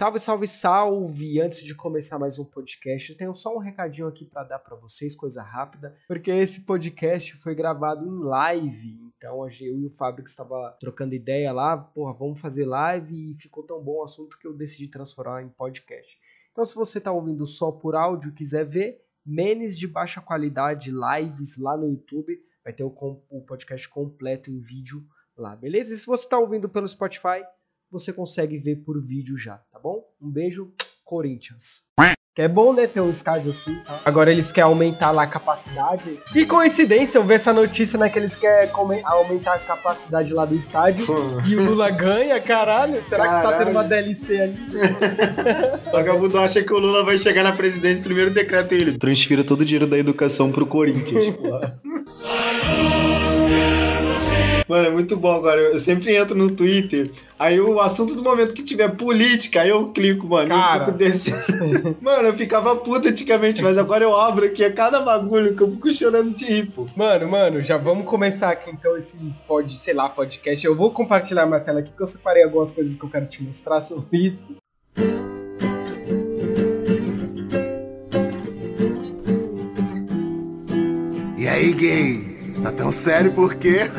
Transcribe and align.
Salve, 0.00 0.20
salve, 0.20 0.46
salve! 0.46 1.40
Antes 1.40 1.64
de 1.64 1.74
começar 1.74 2.20
mais 2.20 2.38
um 2.38 2.44
podcast, 2.44 3.16
tenho 3.16 3.34
só 3.34 3.52
um 3.56 3.58
recadinho 3.58 4.06
aqui 4.06 4.24
para 4.24 4.44
dar 4.44 4.60
para 4.60 4.76
vocês, 4.76 5.16
coisa 5.16 5.42
rápida, 5.42 5.98
porque 6.06 6.30
esse 6.30 6.60
podcast 6.60 7.36
foi 7.38 7.52
gravado 7.52 8.06
em 8.06 8.22
live. 8.22 8.96
Então, 9.16 9.44
eu 9.60 9.76
e 9.76 9.86
o 9.86 9.90
Fábio 9.90 10.22
estava 10.24 10.76
trocando 10.78 11.16
ideia 11.16 11.50
lá, 11.50 11.76
porra, 11.76 12.14
vamos 12.14 12.40
fazer 12.40 12.64
live 12.64 13.32
e 13.32 13.34
ficou 13.34 13.64
tão 13.64 13.82
bom 13.82 13.96
o 13.96 14.04
assunto 14.04 14.38
que 14.38 14.46
eu 14.46 14.54
decidi 14.54 14.86
transformar 14.86 15.42
em 15.42 15.48
podcast. 15.48 16.16
Então, 16.52 16.64
se 16.64 16.76
você 16.76 16.98
está 16.98 17.10
ouvindo 17.10 17.44
só 17.44 17.72
por 17.72 17.96
áudio, 17.96 18.32
quiser 18.32 18.64
ver 18.64 19.04
menes 19.26 19.76
de 19.76 19.88
baixa 19.88 20.20
qualidade, 20.20 20.92
lives 20.92 21.58
lá 21.58 21.76
no 21.76 21.90
YouTube, 21.90 22.40
vai 22.62 22.72
ter 22.72 22.84
o, 22.84 22.94
o 23.28 23.40
podcast 23.40 23.88
completo 23.88 24.48
em 24.48 24.60
vídeo 24.60 25.04
lá, 25.36 25.56
beleza? 25.56 25.92
E 25.92 25.96
se 25.96 26.06
você 26.06 26.22
está 26.22 26.38
ouvindo 26.38 26.68
pelo 26.68 26.86
Spotify, 26.86 27.42
você 27.90 28.12
consegue 28.12 28.58
ver 28.58 28.76
por 28.76 29.00
vídeo 29.00 29.36
já, 29.36 29.56
tá 29.72 29.78
bom? 29.78 30.04
Um 30.20 30.30
beijo, 30.30 30.72
Corinthians. 31.04 31.84
Que 32.38 32.42
é 32.42 32.46
bom, 32.46 32.72
né, 32.72 32.86
ter 32.86 33.00
um 33.00 33.10
estádio 33.10 33.50
assim. 33.50 33.74
Tá? 33.84 34.00
Agora 34.04 34.30
eles 34.30 34.52
querem 34.52 34.70
aumentar 34.70 35.10
lá 35.10 35.24
a 35.24 35.26
capacidade. 35.26 36.20
Que 36.32 36.46
coincidência, 36.46 37.18
eu 37.18 37.24
vi 37.24 37.34
essa 37.34 37.52
notícia, 37.52 37.98
né, 37.98 38.08
que 38.08 38.16
eles 38.16 38.36
querem 38.36 38.70
aumentar 39.02 39.54
a 39.54 39.58
capacidade 39.58 40.32
lá 40.32 40.44
do 40.44 40.54
estádio. 40.54 41.04
E 41.44 41.56
o 41.56 41.64
Lula 41.64 41.90
ganha, 41.90 42.40
caralho. 42.40 43.02
Será 43.02 43.24
caralho. 43.24 43.42
que 43.44 43.52
tá 43.52 43.58
tendo 43.58 43.70
uma 43.72 43.82
DLC 43.82 44.40
ali? 44.40 44.56
o 45.88 45.90
vagabundo 45.90 46.38
acha 46.38 46.62
que 46.62 46.72
o 46.72 46.78
Lula 46.78 47.02
vai 47.02 47.18
chegar 47.18 47.42
na 47.42 47.50
presidência, 47.50 48.04
primeiro 48.04 48.30
decreto 48.30 48.72
ele. 48.72 48.96
Transfira 48.96 49.42
todo 49.42 49.62
o 49.62 49.64
dinheiro 49.64 49.88
da 49.88 49.98
educação 49.98 50.52
pro 50.52 50.64
Corinthians. 50.64 51.34
Mano, 54.68 54.86
é 54.86 54.90
muito 54.90 55.16
bom 55.16 55.32
agora. 55.32 55.60
Eu 55.60 55.78
sempre 55.78 56.14
entro 56.14 56.36
no 56.36 56.50
Twitter. 56.50 57.10
Aí 57.38 57.58
o 57.58 57.80
assunto 57.80 58.14
do 58.14 58.22
momento 58.22 58.52
que 58.52 58.62
tiver 58.62 58.88
política, 58.88 59.62
aí 59.62 59.70
eu 59.70 59.88
clico, 59.88 60.28
mano. 60.28 60.48
Cara. 60.48 60.82
Eu 60.82 60.86
fico 60.86 60.98
descendo. 60.98 61.96
mano, 62.02 62.28
eu 62.28 62.34
ficava 62.34 62.76
puta 62.76 63.08
antigamente, 63.08 63.62
mas 63.62 63.78
agora 63.78 64.04
eu 64.04 64.14
abro 64.14 64.44
aqui 64.44 64.62
a 64.62 64.72
cada 64.72 65.00
bagulho 65.00 65.56
que 65.56 65.62
eu 65.62 65.70
fico 65.70 65.90
chorando 65.90 66.34
de 66.34 66.44
rir, 66.44 66.66
pô. 66.66 66.86
Mano, 66.94 67.28
mano, 67.28 67.62
já 67.62 67.78
vamos 67.78 68.04
começar 68.04 68.50
aqui 68.50 68.70
então 68.70 68.94
esse 68.96 69.18
pod, 69.46 69.72
sei 69.72 69.94
lá, 69.94 70.08
podcast. 70.08 70.66
Eu 70.66 70.76
vou 70.76 70.90
compartilhar 70.90 71.46
minha 71.46 71.60
tela 71.60 71.80
aqui, 71.80 71.88
porque 71.88 72.02
eu 72.02 72.06
separei 72.06 72.44
algumas 72.44 72.70
coisas 72.70 72.94
que 72.94 73.04
eu 73.04 73.08
quero 73.08 73.26
te 73.26 73.42
mostrar 73.42 73.80
sobre 73.80 74.18
isso. 74.18 74.54
E 81.38 81.48
aí, 81.48 81.72
gay? 81.72 82.27
Tá 82.68 82.72
tão 82.72 82.92
sério 82.92 83.32
por 83.32 83.54
quê? 83.54 83.90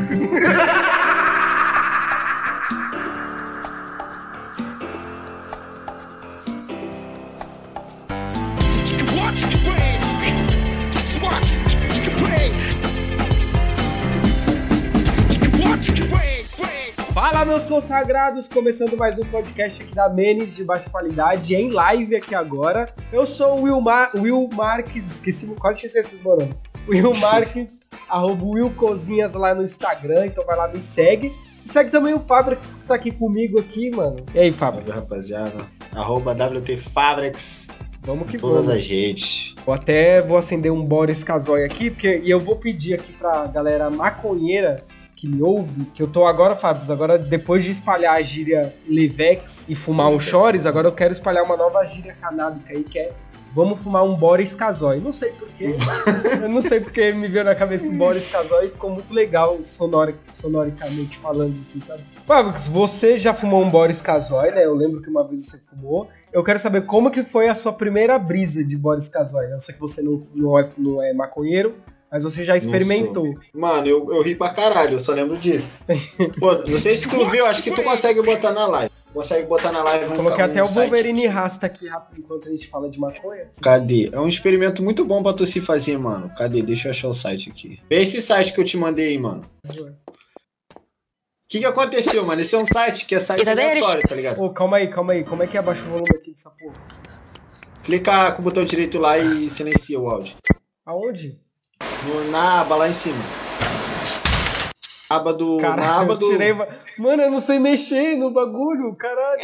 Fala, 17.11 17.44
meus 17.44 17.66
consagrados! 17.66 18.48
Começando 18.48 18.95
mais 18.95 19.17
um 19.17 19.26
podcast 19.26 19.81
aqui 19.81 19.95
da 19.95 20.09
Menes 20.09 20.56
de 20.56 20.64
baixa 20.64 20.88
qualidade, 20.92 21.56
em 21.56 21.72
live 21.72 22.16
aqui 22.16 22.36
agora. 22.36 22.94
Eu 23.11 23.26
sou 23.26 23.61
o 23.61 23.64
Will, 23.64 23.81
Mar 23.81 24.11
Will 24.14 24.48
Marques, 24.54 25.08
esqueci, 25.08 25.48
quase 25.59 25.78
esqueci 25.78 25.98
esse 25.98 26.23
nome. 26.23 26.54
Will 26.88 27.16
Marques, 27.16 27.80
arroba 28.09 28.43
Will 28.45 28.71
Cozinhas 28.71 29.35
lá 29.35 29.53
no 29.53 29.63
Instagram, 29.63 30.25
então 30.27 30.45
vai 30.45 30.57
lá, 30.57 30.67
me 30.67 30.81
segue. 30.81 31.31
E 31.65 31.69
segue 31.69 31.89
também 31.91 32.13
o 32.13 32.19
Fabrix 32.19 32.75
que 32.75 32.83
tá 32.88 32.95
aqui 32.95 33.11
comigo 33.11 33.59
aqui, 33.59 33.91
mano. 33.91 34.17
E 34.33 34.39
aí, 34.39 34.52
Fabrix? 34.52 35.02
rapaziada. 35.02 35.57
Arroba 35.93 36.31
WT 36.31 36.77
Fabrix. 36.93 37.67
Vamos 38.02 38.30
que 38.31 38.37
Todas 38.37 38.65
vamos. 38.65 38.80
as 38.80 38.87
redes. 38.87 39.53
Eu 39.67 39.73
até 39.73 40.21
vou 40.21 40.37
acender 40.37 40.71
um 40.71 40.83
Boris 40.83 41.23
Casoy 41.23 41.63
aqui, 41.63 41.91
porque 41.91 42.21
e 42.23 42.30
eu 42.30 42.39
vou 42.39 42.55
pedir 42.55 42.95
aqui 42.95 43.11
pra 43.13 43.45
galera 43.47 43.89
maconheira 43.89 44.83
que 45.15 45.27
me 45.27 45.43
ouve, 45.43 45.83
que 45.93 46.02
eu 46.02 46.08
tô 46.08 46.25
agora, 46.25 46.55
Fábio, 46.55 46.89
agora 46.93 47.17
depois 47.17 47.61
de 47.61 47.71
espalhar 47.71 48.15
a 48.15 48.21
gíria 48.21 48.73
Levex 48.87 49.67
e 49.67 49.75
fumar 49.75 50.08
um 50.08 50.17
Chores, 50.17 50.65
agora 50.65 50.87
eu 50.87 50.93
quero 50.93 51.11
espalhar 51.11 51.43
uma 51.43 51.58
nova 51.58 51.83
gíria 51.83 52.14
canábica 52.14 52.71
aí, 52.71 52.86
que 52.86 52.98
é 52.98 53.11
vamos 53.52 53.83
fumar 53.83 54.04
um 54.04 54.15
Boris 54.15 54.55
Casoy. 54.55 54.99
Não 54.99 55.11
sei 55.11 55.32
porquê. 55.32 55.76
eu 56.42 56.49
não 56.49 56.61
sei 56.61 56.80
porque 56.80 57.11
me 57.11 57.27
veio 57.27 57.43
na 57.43 57.55
cabeça 57.55 57.92
um 57.92 57.98
Boris 57.98 58.27
Casoy 58.27 58.67
e 58.67 58.70
ficou 58.70 58.89
muito 58.89 59.14
legal 59.14 59.61
sonori 59.64 60.15
sonoricamente 60.30 61.17
falando 61.17 61.60
assim, 61.60 61.82
sabe? 61.82 62.04
Fábio, 62.26 62.54
você 62.71 63.17
já 63.17 63.33
fumou 63.33 63.64
um 63.64 63.70
Boris 63.70 64.02
Casoy, 64.02 64.52
né? 64.52 64.65
Eu 64.65 64.73
lembro 64.73 65.02
que 65.02 65.10
uma 65.10 65.26
vez 65.26 65.48
você 65.48 65.58
fumou. 65.58 66.08
Eu 66.32 66.43
quero 66.43 66.60
saber 66.60 66.86
como 66.86 67.10
que 67.10 67.23
foi 67.23 67.48
a 67.48 67.55
sua 67.55 67.73
primeira 67.73 68.17
brisa 68.20 68.64
de 68.64 68.77
Boris 68.77 69.10
Casoy. 69.10 69.52
Eu 69.52 69.60
sei 69.60 69.73
que 69.73 69.81
você 69.81 70.02
não, 70.02 70.21
não, 70.36 70.60
é, 70.60 70.70
não 70.77 71.04
é 71.04 71.11
maconheiro, 71.11 71.76
mas 72.11 72.23
você 72.23 72.43
já 72.43 72.55
experimentou. 72.55 73.33
Mano, 73.54 73.87
eu, 73.87 74.11
eu 74.11 74.21
ri 74.21 74.36
pra 74.36 74.49
caralho, 74.49 74.93
eu 74.93 74.99
só 74.99 75.11
lembro 75.11 75.37
disso. 75.37 75.71
Pô, 76.39 76.54
não 76.54 76.80
sei 76.80 76.98
se 76.98 77.10
tu 77.10 77.26
viu, 77.30 77.45
acho 77.45 77.64
que 77.64 77.71
tu 77.71 77.83
consegue 77.83 78.21
botar 78.21 78.52
na 78.52 78.67
live. 78.67 78.92
Consegue 79.14 79.47
botar 79.47 79.71
na 79.71 79.83
live 79.83 80.11
um 80.11 80.15
Coloquei 80.15 80.43
um 80.43 80.47
até 80.47 80.64
o 80.64 80.67
Wolverine 80.67 81.21
site. 81.21 81.33
rasta 81.33 81.65
aqui 81.65 81.87
rápido 81.87 82.20
enquanto 82.20 82.47
a 82.47 82.52
gente 82.52 82.67
fala 82.67 82.89
de 82.89 82.99
maconha. 82.99 83.49
Cadê? 83.61 84.09
É 84.14 84.20
um 84.20 84.27
experimento 84.27 84.83
muito 84.83 85.03
bom 85.03 85.23
pra 85.23 85.33
tu 85.33 85.47
se 85.47 85.59
fazer, 85.59 85.97
mano. 85.97 86.31
Cadê? 86.37 86.61
Deixa 86.61 86.87
eu 86.87 86.92
achar 86.92 87.08
o 87.08 87.14
site 87.14 87.49
aqui. 87.49 87.80
Vê 87.89 88.02
esse 88.02 88.21
site 88.21 88.53
que 88.53 88.61
eu 88.61 88.65
te 88.65 88.77
mandei 88.77 89.08
aí, 89.09 89.17
mano. 89.17 89.43
O 89.67 90.81
que, 91.48 91.59
que 91.59 91.65
aconteceu, 91.65 92.23
mano? 92.23 92.39
Esse 92.39 92.53
é 92.53 92.59
um 92.59 92.65
site 92.65 93.08
que 93.08 93.15
é 93.15 93.19
site 93.19 93.49
aleatório, 93.49 94.08
tá 94.08 94.14
ligado? 94.15 94.39
Ô, 94.39 94.52
calma 94.52 94.77
aí, 94.77 94.87
calma 94.87 95.14
aí. 95.14 95.23
Como 95.23 95.42
é 95.42 95.48
que 95.48 95.58
abaixa 95.58 95.83
o 95.86 95.89
volume 95.89 96.09
aqui 96.15 96.30
dessa 96.30 96.52
porra? 96.52 96.75
Clica 97.83 98.31
com 98.33 98.42
o 98.43 98.45
botão 98.45 98.64
direito 98.64 98.99
lá 98.99 99.17
e 99.17 99.49
silencia 99.49 99.99
o 99.99 100.08
áudio. 100.08 100.36
Aonde? 100.86 101.39
No, 102.05 102.30
na 102.30 102.61
aba 102.61 102.75
lá 102.75 102.87
em 102.87 102.93
cima. 102.93 103.48
Aba 105.09 105.33
do. 105.33 105.58
Caralho, 105.58 105.81
na 105.81 106.02
aba 106.02 106.15
do. 106.15 106.30
Tirei... 106.30 106.53
Mano, 106.97 107.23
eu 107.23 107.31
não 107.31 107.39
sei 107.39 107.58
mexer 107.58 108.15
no 108.15 108.30
bagulho, 108.30 108.93
caralho. 108.95 109.42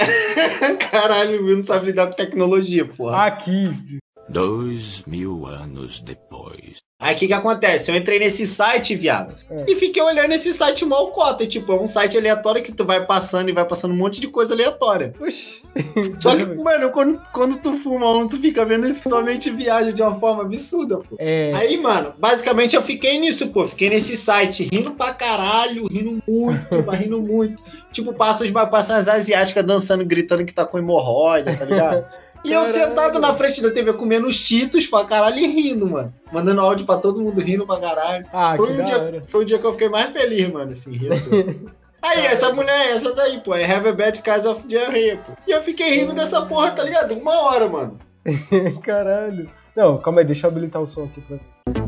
caralho, 0.92 1.42
o 1.42 1.46
Will 1.46 1.58
não 1.58 1.64
sabe 1.64 1.88
lidar 1.88 2.08
com 2.08 2.14
tecnologia, 2.14 2.86
porra. 2.86 3.26
Aqui. 3.26 4.00
Dois 4.28 5.04
mil 5.06 5.46
anos 5.46 6.02
depois. 6.02 6.86
Aí 7.00 7.14
o 7.14 7.18
que 7.18 7.28
que 7.28 7.34
acontece? 7.34 7.92
Eu 7.92 7.96
entrei 7.96 8.18
nesse 8.18 8.48
site, 8.48 8.96
viado, 8.96 9.36
é. 9.50 9.66
e 9.68 9.76
fiquei 9.76 10.02
olhando 10.02 10.32
esse 10.32 10.54
site 10.54 10.86
mal 10.86 11.12
cota. 11.12 11.46
Tipo, 11.46 11.74
é 11.74 11.76
um 11.76 11.88
site 11.88 12.18
aleatório 12.18 12.64
que 12.64 12.72
tu 12.72 12.86
vai 12.86 13.06
passando 13.06 13.50
e 13.50 13.54
vai 13.54 13.66
passando 13.66 13.94
um 13.94 13.98
monte 13.98 14.22
de 14.22 14.28
coisa 14.28 14.54
aleatória. 14.54 15.14
Oxi. 15.20 15.62
Só 16.18 16.36
que, 16.36 16.46
mano, 16.46 16.92
quando, 16.92 17.22
quando 17.34 17.58
tu 17.58 17.74
fuma 17.74 18.10
um, 18.18 18.28
tu 18.28 18.38
fica 18.40 18.66
vendo 18.66 18.88
isso, 18.88 19.10
tua 19.10 19.22
mente 19.22 19.52
viaja 19.52 19.92
de 19.92 20.02
uma 20.02 20.16
forma 20.16 20.44
absurda, 20.44 20.98
pô. 20.98 21.18
É. 21.20 21.52
Aí, 21.54 21.78
mano, 21.78 22.14
basicamente 22.20 22.76
eu 22.76 22.82
fiquei 22.82 23.20
nisso, 23.20 23.50
pô. 23.50 23.68
Fiquei 23.68 23.90
nesse 23.90 24.16
site 24.16 24.64
rindo 24.72 24.92
pra 24.94 25.14
caralho, 25.14 25.88
rindo 25.88 26.24
muito, 26.26 26.84
mas 26.86 27.00
rindo 27.00 27.22
muito. 27.22 27.62
Tipo, 27.92 28.14
passa, 28.14 28.46
passa 28.68 28.96
as 28.96 29.08
asiáticas 29.10 29.66
dançando, 29.66 30.06
gritando 30.06 30.46
que 30.46 30.54
tá 30.54 30.66
com 30.66 30.80
hemorroida, 30.80 31.56
tá 31.56 31.66
ligado? 31.66 32.06
E 32.46 32.54
eu 32.54 32.64
sentado 32.64 33.20
na 33.20 33.34
frente 33.34 33.62
da 33.62 33.72
TV 33.72 33.94
comendo 33.94 34.32
cheetos 34.32 34.86
pra 34.86 35.04
caralho 35.04 35.40
e 35.40 35.48
rindo, 35.48 35.88
mano. 35.88 36.14
Mandando 36.32 36.62
áudio 36.62 36.86
pra 36.86 36.98
todo 36.98 37.22
mundo 37.22 37.42
rindo 37.42 37.66
pra 37.66 37.80
caralho. 37.80 38.26
Ah, 38.32 38.56
foi 38.56 38.68
que 38.68 38.82
um 38.82 38.86
dia, 38.86 39.24
Foi 39.28 39.42
o 39.42 39.46
dia 39.46 39.60
que 39.60 39.66
eu 39.66 39.72
fiquei 39.72 39.90
mais 39.90 40.12
feliz, 40.12 40.48
mano, 40.52 40.72
assim, 40.72 40.92
rindo. 40.92 41.16
Aí, 42.02 42.24
essa 42.28 42.54
mulher, 42.54 42.92
essa 42.92 43.16
daí, 43.16 43.40
pô, 43.42 43.56
é 43.56 43.66
Have 43.66 43.90
a 43.90 43.94
Bad 43.94 44.22
Case 44.22 44.48
of 44.48 44.68
Diarrhea, 44.68 45.18
pô. 45.26 45.34
E 45.48 45.52
eu 45.52 45.60
fiquei 45.62 45.90
rindo 45.96 46.14
dessa 46.14 46.46
porra, 46.46 46.72
tá 46.72 46.84
ligado? 46.84 47.16
Uma 47.16 47.42
hora, 47.42 47.68
mano. 47.68 47.98
Caralho. 48.84 49.50
Não, 49.76 49.98
calma 49.98 50.22
aí, 50.22 50.26
deixa 50.26 50.46
eu 50.46 50.52
habilitar 50.52 50.82
o 50.82 50.86
som 50.86 51.06
aqui 51.06 51.20
pra. 51.22 51.38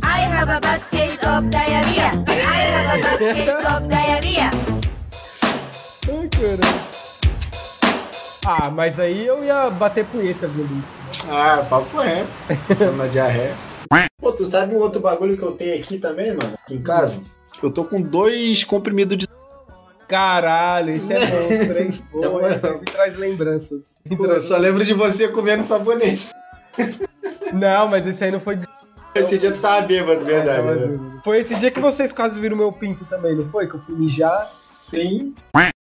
I 0.04 0.26
have 0.26 0.50
a 0.50 0.60
bad 0.60 0.84
case 0.90 1.20
of 1.26 1.48
diarrhea. 1.50 2.12
I 2.28 2.62
have 2.74 3.06
a 3.06 3.18
bad 3.18 3.36
case 3.36 3.68
of 3.68 3.88
diarrhea. 3.88 4.52
Ai, 6.10 6.30
caralho. 6.30 7.07
Ah, 8.50 8.72
mas 8.72 8.98
aí 8.98 9.28
eu 9.28 9.44
ia 9.44 9.70
bater 9.70 10.06
punheta 10.06 10.48
vendo 10.48 10.80
isso. 10.80 11.04
Ah, 11.30 11.68
papo 11.70 12.02
é. 12.02 12.26
Chama 12.78 13.10
diarreia. 13.10 13.54
Pô, 14.22 14.32
tu 14.32 14.46
sabe 14.46 14.74
um 14.74 14.80
outro 14.80 15.02
bagulho 15.02 15.38
que 15.38 15.44
eu 15.44 15.52
tenho 15.52 15.78
aqui 15.78 16.00
também, 16.00 16.30
mano? 16.30 16.54
Aqui 16.64 16.76
em 16.76 16.82
casa? 16.82 17.20
Eu 17.62 17.70
tô 17.70 17.84
com 17.84 18.02
dois 18.02 18.64
comprimidos 18.64 19.18
de. 19.18 19.28
Caralho, 20.08 20.92
esse 20.92 21.12
é 21.12 21.20
monstro, 21.20 21.78
hein? 21.78 22.06
Pô, 22.10 22.48
esse 22.48 22.70
me 22.70 22.86
traz 22.86 23.18
lembranças. 23.18 24.00
Pô, 24.16 24.26
eu 24.26 24.40
só 24.40 24.56
lembro 24.56 24.86
de 24.86 24.94
você 24.94 25.28
comendo 25.28 25.64
sabonete. 25.64 26.30
Não, 27.52 27.90
mas 27.90 28.08
esse 28.08 28.24
aí 28.24 28.32
não 28.32 28.40
foi 28.40 28.56
de 28.56 28.66
esse 29.14 29.38
dia 29.38 29.52
tu 29.52 29.60
tava 29.60 29.86
bêbado, 29.86 30.24
verdade. 30.24 30.70
É, 30.70 30.88
né? 30.88 31.20
Foi 31.24 31.40
esse 31.40 31.56
dia 31.56 31.72
que 31.72 31.80
vocês 31.80 32.14
quase 32.14 32.40
viram 32.40 32.56
meu 32.56 32.72
pinto 32.72 33.04
também, 33.06 33.36
não 33.36 33.50
foi? 33.50 33.68
Que 33.68 33.76
eu 33.76 33.80
fui 33.80 33.96
mijar. 33.96 34.46
Sim. 34.90 35.34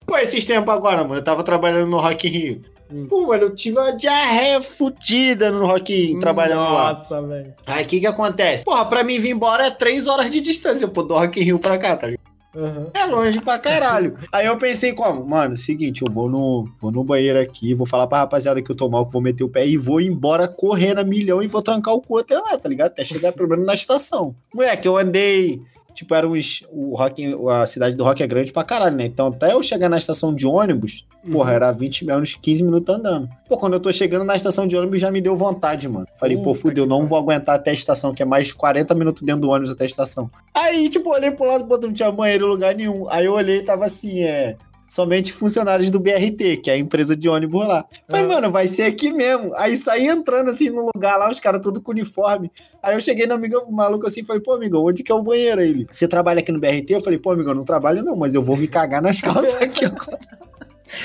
Pô, 0.06 0.18
esses 0.18 0.46
tempos 0.46 0.74
agora, 0.74 1.04
mano, 1.04 1.16
eu 1.16 1.24
tava 1.24 1.44
trabalhando 1.44 1.90
no 1.90 2.00
Rock 2.00 2.28
in 2.28 2.32
Rio. 2.32 2.62
Hum. 2.92 3.08
Pô, 3.08 3.28
mano, 3.28 3.44
eu 3.44 3.56
tive 3.56 3.78
uma 3.78 3.92
diarreia 3.92 4.62
fudida 4.62 5.52
no 5.52 5.66
Rock 5.68 5.94
in 5.94 6.08
Rio, 6.08 6.20
trabalhando 6.20 6.60
Nossa, 6.60 6.74
lá. 6.74 6.88
Nossa, 6.90 7.22
velho. 7.22 7.54
Aí 7.68 7.84
o 7.84 7.88
que 7.88 8.00
que 8.00 8.08
acontece? 8.08 8.66
Porra, 8.66 8.86
pra 8.86 9.04
mim 9.04 9.20
vir 9.20 9.32
embora 9.32 9.68
é 9.68 9.72
três 9.72 10.08
horas 10.08 10.32
de 10.32 10.42
distância, 10.42 10.88
pô, 10.88 11.04
do 11.04 11.14
Rock 11.14 11.40
in 11.40 11.44
Rio 11.44 11.60
pra 11.60 11.78
cá, 11.78 11.96
tá 11.96 12.08
ligado? 12.08 12.26
Aham. 12.56 12.88
É 12.94 13.06
longe 13.06 13.42
pra 13.42 13.60
caralho. 13.60 14.16
Aí 14.32 14.46
eu 14.46 14.58
pensei 14.58 14.94
como? 14.94 15.26
Mano, 15.26 15.58
seguinte, 15.58 16.02
eu 16.02 16.12
vou 16.12 16.30
no, 16.30 16.66
vou 16.82 16.90
no 16.90 17.04
banheiro 17.04 17.40
aqui, 17.40 17.74
vou 17.74 17.86
falar 17.86 18.08
pra 18.08 18.20
rapaziada 18.20 18.62
que 18.62 18.72
eu 18.72 18.76
tô 18.76 18.90
mal, 18.90 19.06
que 19.06 19.12
vou 19.12 19.22
meter 19.22 19.44
o 19.44 19.50
pé 19.50 19.68
e 19.68 19.76
vou 19.78 20.00
embora 20.00 20.48
correndo 20.48 21.00
a 21.00 21.04
milhão 21.04 21.44
e 21.44 21.48
vou 21.48 21.62
trancar 21.62 21.94
o 21.94 22.02
cu 22.02 22.18
até 22.18 22.38
lá, 22.40 22.58
tá 22.58 22.70
ligado? 22.70 22.92
Até 22.92 23.04
chegar 23.04 23.34
pelo 23.34 23.50
menos 23.50 23.66
na 23.66 23.74
estação. 23.74 24.34
Moleque, 24.54 24.88
eu 24.88 24.98
andei. 24.98 25.62
Tipo, 25.96 26.14
era 26.14 26.28
uns. 26.28 26.64
O 26.70 26.96
rock, 26.96 27.36
a 27.50 27.66
cidade 27.66 27.96
do 27.96 28.04
rock 28.04 28.22
é 28.22 28.28
grande 28.28 28.52
pra 28.52 28.64
caralho, 28.64 28.96
né? 28.96 29.06
Então, 29.06 29.28
até 29.28 29.54
eu 29.54 29.64
chegar 29.64 29.88
na 29.90 29.98
estação 29.98 30.36
de 30.36 30.46
ônibus, 30.46 31.08
porra, 31.32 31.50
Uhum. 31.52 31.56
era 31.56 31.72
20, 31.72 32.10
era 32.10 32.22
uns 32.22 32.36
15 32.36 32.62
minutos 32.64 32.94
andando. 32.94 33.30
Pô, 33.48 33.58
quando 33.58 33.74
eu 33.74 33.80
tô 33.80 33.92
chegando 33.94 34.26
na 34.26 34.36
estação 34.36 34.68
de 34.68 34.76
ônibus 34.76 35.00
já 35.00 35.10
me 35.10 35.22
deu 35.22 35.36
vontade, 35.38 35.88
mano. 35.88 36.06
Falei, 36.20 36.36
pô, 36.38 36.52
Puta 36.52 36.60
fudeu, 36.60 36.86
não 36.86 37.06
vou 37.06 37.18
aguentar 37.18 37.56
até 37.56 37.72
a 37.72 37.74
estação, 37.74 38.14
que 38.14 38.22
é 38.22 38.26
mais 38.26 38.52
40 38.52 38.94
minutos 38.94 39.24
dentro 39.24 39.42
do 39.42 39.50
ônibus 39.50 39.72
até 39.72 39.86
a 39.86 39.88
estação. 39.88 40.30
Aí, 40.54 40.90
tipo, 40.90 41.10
olhei 41.10 41.32
pro 41.32 41.48
lado, 41.48 41.66
outro, 41.72 41.88
não 41.88 41.94
tinha 41.96 42.12
banheiro 42.12 42.46
em 42.46 42.50
lugar 42.50 42.76
nenhum. 42.76 43.10
Aí 43.10 43.26
eu 43.26 43.34
olhei 43.34 43.60
e 43.60 43.64
tava 43.64 43.86
assim, 43.86 44.22
é. 44.22 44.58
Somente 44.96 45.34
funcionários 45.34 45.92
do 45.92 46.00
BRT, 46.00 46.56
que 46.64 46.70
é 46.72 46.74
a 46.76 46.78
empresa 46.78 47.18
de 47.18 47.28
ônibus 47.28 47.68
lá. 47.68 47.84
Falei, 48.08 48.26
Ah. 48.26 48.30
mano, 48.30 48.50
vai 48.50 48.66
ser 48.66 48.84
aqui 48.84 49.12
mesmo. 49.12 49.54
Aí 49.58 49.76
saí 49.76 50.08
entrando 50.08 50.50
assim 50.50 50.70
no 50.70 50.86
lugar 50.96 51.18
lá, 51.18 51.30
os 51.30 51.38
caras 51.38 51.60
tudo 51.62 51.82
com 51.82 51.92
uniforme. 51.92 52.50
Aí 52.82 52.96
eu 52.96 53.02
cheguei 53.02 53.28
no 53.28 53.34
amigo 53.34 53.70
maluco 53.70 54.08
assim, 54.08 54.24
falei, 54.24 54.42
pô, 54.42 54.54
amigo, 54.54 54.80
onde 54.80 55.04
que 55.04 55.12
é 55.12 55.16
o 55.16 55.22
banheiro 55.22 55.60
aí? 55.60 55.68
Ele, 55.70 55.88
você 55.92 56.08
trabalha 56.08 56.40
aqui 56.40 56.50
no 56.50 56.62
BRT? 56.62 56.92
Eu 56.94 57.02
falei, 57.02 57.20
pô, 57.20 57.32
amigo, 57.32 57.50
eu 57.50 57.56
não 57.56 57.64
trabalho 57.66 58.06
não, 58.06 58.16
mas 58.16 58.36
eu 58.36 58.42
vou 58.42 58.56
me 58.56 58.70
cagar 58.70 59.02
nas 59.02 59.20
calças 59.20 59.56
aqui 59.56 59.84
agora. 59.84 60.18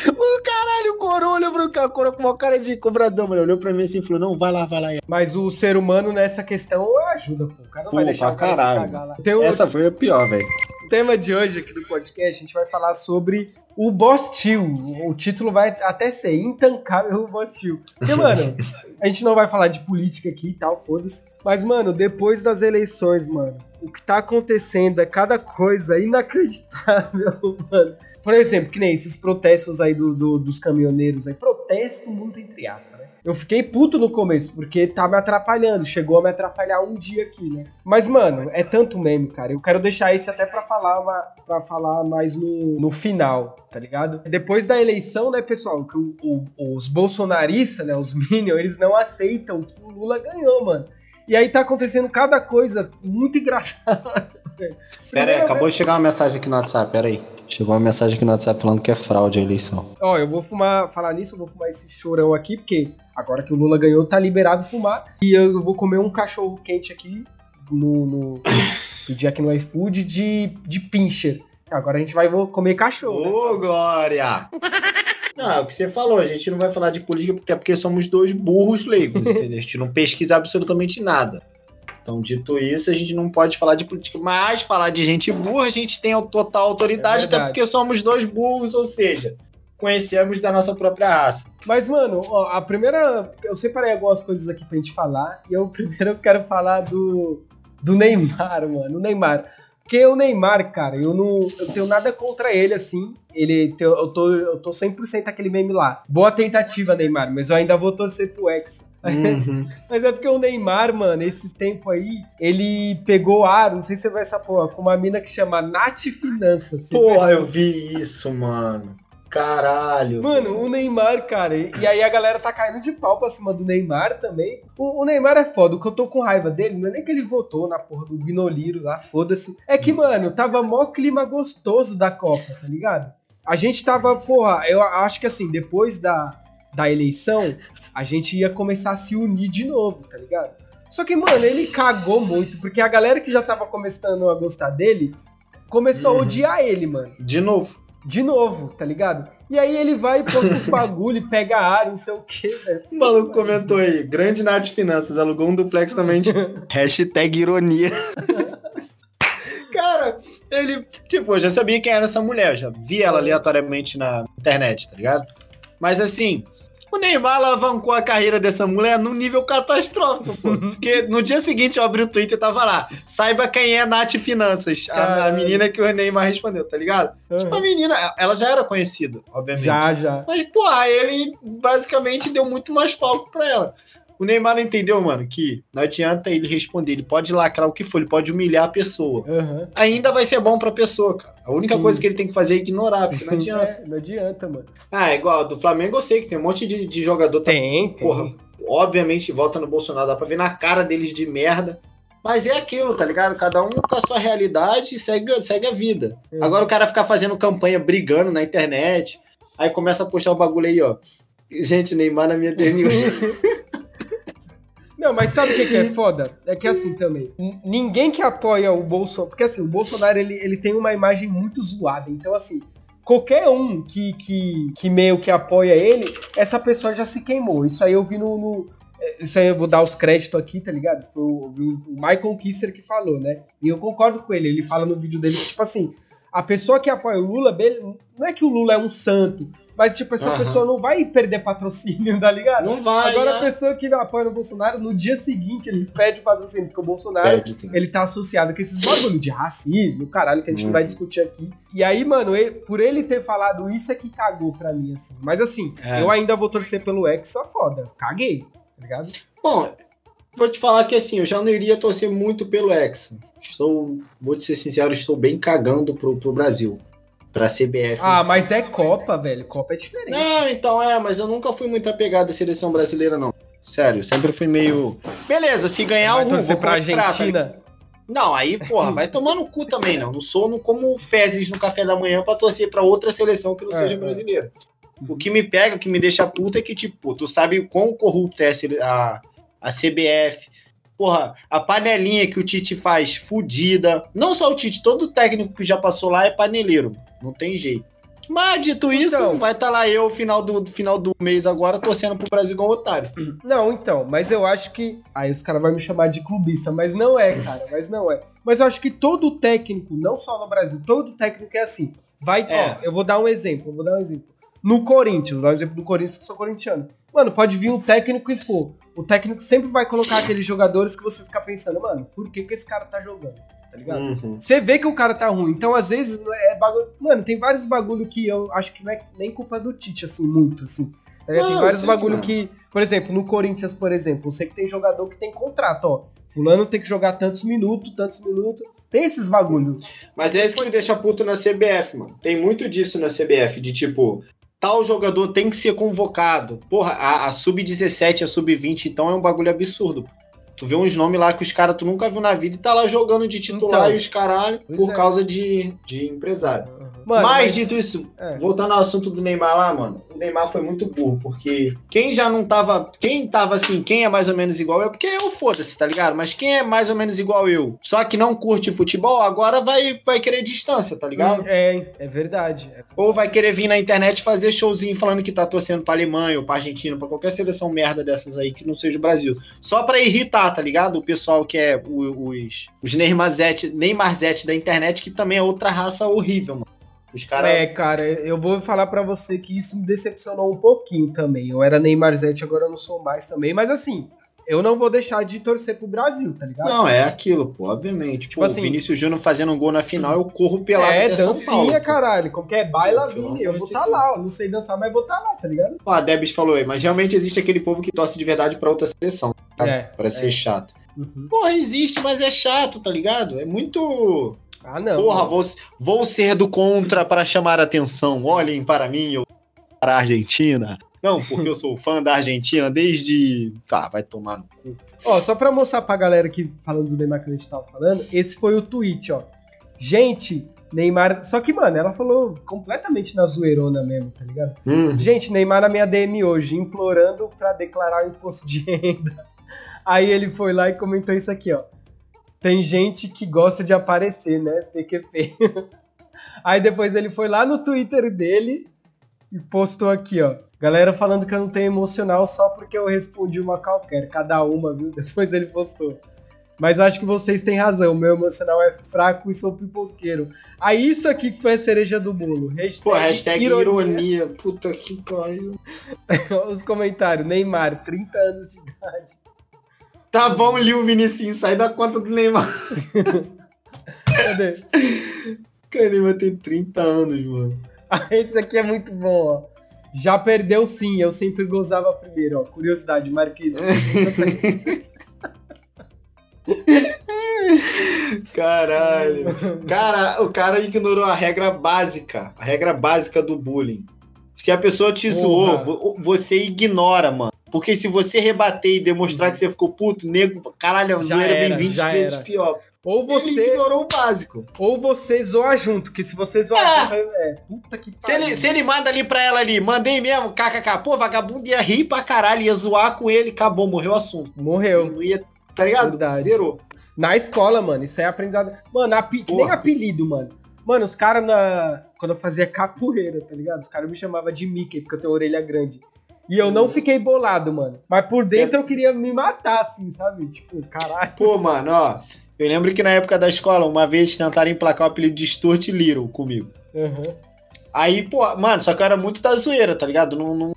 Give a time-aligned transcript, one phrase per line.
[0.06, 3.42] O caralho, o coroa olhou pro cara, o coroa com uma cara de cobrador, mano.
[3.42, 4.88] Olhou pra mim assim e falou: Não, vai lá, vai lá.
[5.08, 7.62] Mas o ser humano nessa questão ajuda, pô.
[7.64, 8.80] O cara não vai Pô, deixar pra o cara caralho.
[8.80, 8.92] se
[9.24, 9.44] cagar lá.
[9.46, 10.46] Essa foi a pior, velho.
[10.90, 14.64] Tema de hoje aqui do podcast, a gente vai falar sobre o Bostil.
[15.06, 17.80] O título vai até ser Intancável Bostil.
[17.96, 18.56] Porque, mano,
[19.00, 21.26] a gente não vai falar de política aqui e tal, foda-se.
[21.44, 27.96] Mas, mano, depois das eleições, mano, o que tá acontecendo é cada coisa inacreditável, mano.
[28.22, 31.34] Por exemplo, que nem esses protestos aí do, do- dos caminhoneiros aí.
[31.70, 33.06] Protesto muito entre aspas, né?
[33.24, 35.84] Eu fiquei puto no começo, porque tá me atrapalhando.
[35.84, 37.64] Chegou a me atrapalhar um dia aqui, né?
[37.84, 39.52] Mas, mano, é tanto meme, cara.
[39.52, 41.00] Eu quero deixar esse até pra falar,
[41.46, 44.18] pra falar mais no, no final, tá ligado?
[44.28, 46.16] Depois da eleição, né, pessoal, que o-
[46.58, 50.86] o- os bolsonaristas, né, os Minions, eles não aceitam que o Lula ganhou, mano.
[51.28, 54.39] E aí tá acontecendo cada coisa muito engraçada.
[54.60, 54.76] Velho.
[55.10, 57.22] Pera aí, acabou de chegar uma mensagem aqui no WhatsApp, pera aí.
[57.48, 59.96] Chegou uma mensagem aqui no WhatsApp falando que é fraude a eleição.
[60.00, 63.52] Ó, eu vou fumar, falar nisso, eu vou fumar esse chorão aqui, porque agora que
[63.52, 65.04] o Lula ganhou, tá liberado fumar.
[65.20, 67.24] E eu vou comer um cachorro quente aqui
[67.70, 68.06] no.
[68.06, 68.42] no
[69.06, 71.40] pedir aqui no iFood de, de pincher.
[71.70, 73.20] Agora a gente vai vou comer cachorro.
[73.20, 73.28] né?
[73.28, 74.48] Ô, Glória!
[75.36, 77.56] Não, é o que você falou, a gente não vai falar de política porque é
[77.56, 79.58] porque somos dois burros leigos, entendeu?
[79.58, 81.42] A gente não pesquisa absolutamente nada.
[82.10, 85.66] Então, dito isso, a gente não pode falar de política, mas falar de gente burra,
[85.66, 89.36] a gente tem a total autoridade, É até porque somos dois burros, ou seja,
[89.78, 91.46] conhecemos da nossa própria raça.
[91.64, 93.30] Mas, mano, ó, a primeira.
[93.44, 95.42] Eu separei algumas coisas aqui pra gente falar.
[95.48, 97.44] E eu primeiro eu quero falar do.
[97.82, 98.98] Do Neymar, mano.
[98.98, 99.46] O Neymar.
[99.90, 101.48] Porque o Neymar, cara, eu não.
[101.58, 103.12] Eu tenho nada contra ele, assim.
[103.34, 103.74] Ele.
[103.80, 106.04] Eu tô, eu tô 100% aquele meme lá.
[106.08, 108.88] Boa tentativa, Neymar, mas eu ainda vou torcer pro Hexa.
[109.88, 114.02] Mas é porque o Neymar, mano, esses tempos aí, ele pegou ar, não sei se
[114.02, 116.90] você vai essa porra, com uma mina que chama Nath Finanças.
[116.90, 118.94] Porra, eu vi isso, mano.
[119.30, 120.20] Caralho.
[120.22, 123.54] Mano, o Neymar, cara, e e aí a galera tá caindo de pau pra cima
[123.54, 124.60] do Neymar também.
[124.76, 127.04] O, o Neymar é foda, o que eu tô com raiva dele não é nem
[127.04, 129.56] que ele votou na porra do Binoliro lá, foda-se.
[129.68, 133.12] É que, mano, tava mó clima gostoso da Copa, tá ligado?
[133.46, 136.38] A gente tava, porra, eu acho que assim, depois da,
[136.74, 137.54] da eleição,
[137.94, 140.50] a gente ia começar a se unir de novo, tá ligado?
[140.90, 144.70] Só que, mano, ele cagou muito, porque a galera que já tava começando a gostar
[144.70, 145.14] dele
[145.68, 146.20] começou a Uhum.
[146.22, 147.78] odiar ele, mano De novo.
[148.04, 149.30] De novo, tá ligado?
[149.48, 152.48] E aí ele vai e posta esse bagulho e pega ar, não sei o que,
[152.48, 152.82] velho.
[152.90, 156.30] O maluco comentou aí, grande Nath Finanças, alugou um duplex também de
[156.70, 157.90] hashtag ironia.
[159.72, 160.18] Cara,
[160.50, 164.24] ele, tipo, eu já sabia quem era essa mulher, eu já vi ela aleatoriamente na
[164.38, 165.26] internet, tá ligado?
[165.78, 166.44] Mas assim,
[166.90, 170.56] o Neymar alavancou a carreira dessa mulher num nível catastrófico, pô.
[170.70, 174.16] Porque no dia seguinte eu abri o Twitter e tava lá, saiba quem é Nath
[174.16, 177.16] Finanças, a, a menina que o Neymar respondeu, tá ligado?
[177.38, 179.64] Tipo, a menina, ela já era conhecida, obviamente.
[179.64, 180.24] Já, já.
[180.26, 183.74] Mas, porra, ele basicamente deu muito mais palco pra ela.
[184.20, 187.82] O Neymar não entendeu, mano, que não adianta ele responder, ele pode lacrar o que
[187.82, 189.24] for, ele pode humilhar a pessoa.
[189.26, 189.68] Aham.
[189.74, 191.34] Ainda vai ser bom pra pessoa, cara.
[191.46, 191.82] A única Sim.
[191.82, 193.64] coisa que ele tem que fazer é ignorar, porque não adianta.
[193.64, 194.66] É, não adianta, mano.
[194.92, 197.40] Ah, é igual, do Flamengo eu sei que tem um monte de, de jogador.
[197.40, 198.06] tá- Tem, tem.
[198.06, 198.30] Porra,
[198.68, 201.80] obviamente vota no Bolsonaro, dá pra ver na cara deles de merda.
[202.22, 203.34] Mas é aquilo, tá ligado?
[203.38, 206.18] Cada um com a sua realidade e segue, segue a vida.
[206.30, 206.44] É.
[206.44, 209.18] Agora o cara ficar fazendo campanha, brigando na internet,
[209.56, 210.96] aí começa a postar o bagulho aí, ó.
[211.50, 213.38] Gente, Neymar na minha eternidade.
[215.00, 216.30] Não, mas sabe o que, que é foda?
[216.46, 217.32] É que assim também,
[217.64, 219.30] ninguém que apoia o Bolsonaro.
[219.30, 222.10] Porque assim, o Bolsonaro ele, ele tem uma imagem muito zoada.
[222.10, 222.60] Então, assim,
[223.02, 226.04] qualquer um que, que, que meio que apoia ele,
[226.36, 227.64] essa pessoa já se queimou.
[227.64, 228.36] Isso aí eu vi no.
[228.36, 231.02] no- é, isso aí eu vou dar os créditos aqui, tá ligado?
[231.10, 231.46] Foi o,
[231.88, 233.40] o Michael Kisser que falou, né?
[233.62, 234.48] E eu concordo com ele.
[234.48, 235.94] Ele fala no vídeo dele que, tipo assim,
[236.30, 237.56] a pessoa que apoia o Lula,
[238.18, 239.46] não é que o Lula é um santo,
[239.80, 240.36] Mas, tipo, essa Aham.
[240.36, 242.66] pessoa não vai perder patrocínio, tá ligado?
[242.66, 243.12] Não vai.
[243.12, 243.38] Agora, né?
[243.38, 246.84] a pessoa que não apoia o Bolsonaro, no dia seguinte, ele pede patrocínio, porque o
[246.84, 247.70] Bolsonaro Perde, sim.
[247.72, 250.86] ele tá associado com esses bagulho de racismo, caralho, que a gente não vai Uhum.
[250.86, 251.48] discutir aqui.
[251.74, 255.14] E aí, mano, e- por ele ter falado isso é que cagou pra mim, assim.
[255.22, 256.02] Mas assim, É.
[256.02, 257.90] eu ainda vou torcer pelo Hexa, foda.
[257.96, 258.40] Caguei,
[258.76, 259.10] tá ligado?
[259.42, 259.74] Bom,
[260.36, 263.16] vou te falar que assim, eu já não iria torcer muito pelo Hexa.
[263.40, 266.78] Estou, vou te ser sincero, estou bem cagando pro, pro Brasil.
[267.32, 268.00] Pra CBF.
[268.00, 269.44] Ah, mas é Copa, velho.
[269.44, 270.10] Copa é diferente.
[270.10, 273.32] Não, então é, mas eu nunca fui muito apegado à seleção brasileira, não.
[273.62, 274.98] Sério, sempre fui meio.
[275.28, 277.56] Beleza, se ganhar vai o torcer vou pra tá Argentina.
[278.08, 280.10] Não, aí, porra, vai tomar no cu também, não.
[280.10, 283.64] Não sou no, como fezes no café da manhã pra torcer pra outra seleção que
[283.64, 283.96] não É, seja é.
[283.96, 284.52] brasileira.
[285.08, 287.68] O que me pega, o que me deixa puta é que, tipo, tu sabe o
[287.68, 289.20] quão corrupta é a,
[289.60, 290.50] a CBF.
[291.00, 294.02] Porra, a panelinha que o Tite faz, fudida.
[294.14, 296.94] Não só o Tite, todo técnico que já passou lá é paneleiro.
[297.22, 297.86] Não tem jeito.
[298.28, 299.38] Mas, dito isso, Então.
[299.38, 303.10] vai estar lá eu, final do, final do mês agora, torcendo pro Brasil igual otário.
[303.42, 305.00] Não, então, mas eu acho que.
[305.14, 308.20] Aí os caras vão me chamar de clubista, mas não é, cara, mas não é.
[308.44, 311.94] Mas eu acho que todo técnico, não só no Brasil, todo técnico é assim.
[312.20, 312.76] Vai, É.
[312.78, 314.26] ó, eu vou dar um exemplo, eu vou dar um exemplo.
[314.62, 316.88] No Corinthians, vou dar um exemplo do Corinthians porque eu sou corintiano.
[317.12, 318.72] Mano, pode vir um técnico e for.
[319.00, 322.52] O técnico sempre vai colocar aqueles jogadores que você fica pensando, mano, por que, que
[322.52, 323.40] esse cara tá jogando?
[323.70, 324.00] Tá ligado?
[324.00, 324.38] Uhum.
[324.38, 325.52] Você vê que o cara tá ruim.
[325.52, 326.88] Então, às vezes, não é bagulho.
[327.00, 330.26] Mano, tem vários bagulho que eu acho que não é nem culpa do Tite, assim,
[330.26, 330.92] muito, assim.
[331.26, 331.32] Tá?
[331.32, 334.48] Não, tem eu vários bagulho que que, por exemplo, no Corinthians, por exemplo, eu sei
[334.48, 336.04] que tem jogador que tem contrato, ó.
[336.28, 338.62] Fulano tem que jogar tantos minutos, tantos minutos.
[338.90, 339.78] Tem esses bagulho.
[340.14, 342.18] Mas é isso que me deixa puto na CBF, mano.
[342.20, 344.22] Tem muito disso na CBF, de tipo,
[344.60, 346.60] tal jogador tem que ser convocado.
[346.68, 350.04] Porra, a, a sub-17, a sub-20, então é um bagulho absurdo.
[350.54, 352.74] Tu vê uns nomes lá que os caras tu nunca viu na vida e tá
[352.74, 353.92] lá jogando de titular Então.
[353.92, 354.94] e os caralho por é.
[354.94, 356.66] causa de, de empresário.
[357.06, 358.36] Mano, mas, dito isso, é.
[358.36, 362.44] voltando ao assunto do Neymar lá, mano, Neymar foi muito burro, porque quem já não
[362.44, 362.92] tava.
[363.00, 366.14] Quem tava assim, quem é mais ou menos igual eu, porque eu foda-se, tá ligado?
[366.14, 369.98] Mas quem é mais ou menos igual eu, só que não curte futebol, agora vai,
[370.04, 371.44] vai querer distância, tá ligado?
[371.46, 372.70] É, é verdade.
[372.76, 372.84] É.
[372.94, 376.44] Ou vai querer vir na internet fazer showzinho falando que tá torcendo pra Alemanha ou
[376.44, 379.34] pra Argentina, pra qualquer seleção merda dessas aí que não seja o Brasil.
[379.60, 380.98] Só pra irritar, tá ligado?
[380.98, 385.70] O pessoal que é o- os, os Neymarzete, Neymarzete da internet, que também é outra
[385.70, 386.66] raça horrível, mano.
[387.14, 387.50] Os caras.
[387.50, 391.48] É, cara, eu vou falar pra você que isso me decepcionou um pouquinho também.
[391.50, 393.52] Eu era Neymarzete, agora eu não sou mais também.
[393.52, 394.08] Mas assim,
[394.46, 396.68] eu não vou deixar de torcer pro Brasil, tá ligado?
[396.68, 398.20] Não, é aquilo, pô, obviamente.
[398.22, 401.06] Tipo Tipo assim- assim, Vinícius Júnior fazendo um gol na final, eu corro pelado é,
[401.06, 401.72] até São dancinha, Paulo.
[401.72, 401.80] pô.
[401.82, 402.30] caralho.
[402.32, 403.42] Qualquer baila, Vini.
[403.42, 403.92] Eu vou estar Deus.
[403.92, 404.12] lá.
[404.16, 405.76] Eu não sei dançar, mas vou estar lá, tá ligado?
[405.84, 408.70] Ó, a Debs falou aí, mas realmente existe aquele povo que torce de verdade pra
[408.70, 409.68] outra seleção, tá?
[409.68, 410.30] É, Pra ser é.
[410.30, 410.74] chato.
[410.96, 411.28] Uhum.
[411.30, 413.38] Porra, existe, mas é chato, tá ligado?
[413.40, 414.36] É muito.
[414.64, 415.02] Ah, não.
[415.02, 415.42] Porra, vou,
[415.78, 418.22] vou ser do contra para chamar a atenção.
[418.24, 419.26] Olhem para mim, eu
[419.80, 420.78] para a Argentina.
[421.02, 423.54] Não, porque eu sou fã da Argentina desde.
[423.66, 424.76] Tá, vai tomar no cu.
[425.04, 428.04] Ó, só pra mostrar pra galera aqui, falando do Neymar que a gente tava falando,
[428.12, 429.22] esse foi o tweet, ó.
[429.78, 431.24] Gente, Neymar.
[431.24, 434.54] Só que, mano, ela falou completamente na zoeirona mesmo, tá ligado?
[434.66, 434.98] Hum.
[435.00, 439.24] Gente, Neymar na minha DM hoje, implorando pra declarar o imposto de renda.
[439.86, 441.62] Aí ele foi lá e comentou isso aqui, ó.
[442.40, 444.62] Tem gente que gosta de aparecer, né?
[444.72, 445.36] PQP.
[446.42, 448.66] Aí depois ele foi lá no Twitter dele
[449.30, 450.36] e postou aqui, ó.
[450.58, 454.74] Galera falando que eu não tenho emocional só porque eu respondi uma qualquer, cada uma,
[454.74, 454.90] viu?
[454.96, 455.98] Depois ele postou.
[456.58, 460.30] Mas acho que vocês têm razão, meu emocional é fraco e sou pipoqueiro.
[460.60, 462.48] Aí isso aqui que foi a cereja do bolo.
[462.48, 463.70] Hashtag, Pô, hashtag ironia.
[463.70, 464.26] ironia.
[464.26, 465.58] Puta que pariu.
[466.50, 467.26] Os comentários.
[467.26, 469.18] Neymar, 30 anos de idade.
[470.10, 472.48] Tá bom, Lil Vinicinho, sai da conta do Neymar.
[474.04, 474.56] Cadê?
[475.70, 477.60] Cara, o Neymar tem 30 anos, mano.
[477.88, 479.42] Ah, Esse aqui é muito bom, ó.
[479.94, 482.44] Já perdeu sim, eu sempre gozava primeiro, ó.
[482.44, 483.60] Curiosidade, Marquise.
[488.34, 489.24] Caralho.
[489.66, 492.32] Cara, o cara ignorou a regra básica.
[492.38, 493.84] A regra básica do bullying.
[494.34, 495.20] Se a pessoa te Porra.
[495.20, 497.32] zoou, vo- você ignora, mano.
[497.50, 501.56] Porque se você rebater e demonstrar que você ficou puto, nego, caralho, a zoeira era,
[501.56, 502.22] vem 20 já vezes era.
[502.22, 502.58] pior.
[502.82, 504.46] Ou Ele você, ignorou o básico.
[504.58, 506.64] ou você zoa junto, que se você zoar
[506.94, 506.96] É.
[507.02, 508.36] junto, é puta que Se ele, pariu.
[508.36, 512.02] se ele manda ali pra ela ali, mandei mesmo, kkk, pô, vagabundo ia rir pra
[512.02, 514.32] caralho, ia zoar com ele, acabou, morreu o assunto.
[514.34, 514.90] Morreu.
[514.90, 515.22] Não ia,
[515.54, 515.90] tá ligado?
[515.90, 516.22] Verdade.
[516.22, 516.58] Zerou.
[516.96, 518.50] Na escola, mano, isso é aprendizado.
[518.72, 519.24] Mano, api...
[519.24, 520.30] que nem apelido, mano.
[520.64, 521.82] Mano, os caras na.
[521.98, 523.60] Quando eu fazia capoeira, tá ligado?
[523.60, 525.80] Os caras me chamavam de Mickey, porque eu tenho orelha grande.
[526.30, 527.80] E eu não fiquei bolado, mano.
[527.88, 530.26] Mas por dentro eu queria me matar, assim, sabe?
[530.28, 531.12] Tipo, caralho.
[531.16, 531.96] Pô, mano, ó.
[532.38, 535.66] Eu lembro que na época da escola, uma vez tentaram emplacar o apelido de Stuart
[535.68, 536.48] Little comigo.
[536.72, 537.02] Uhum.
[537.74, 540.16] Aí, pô, mano, só que eu era muito da zoeira, tá ligado?
[540.16, 540.52] Não, não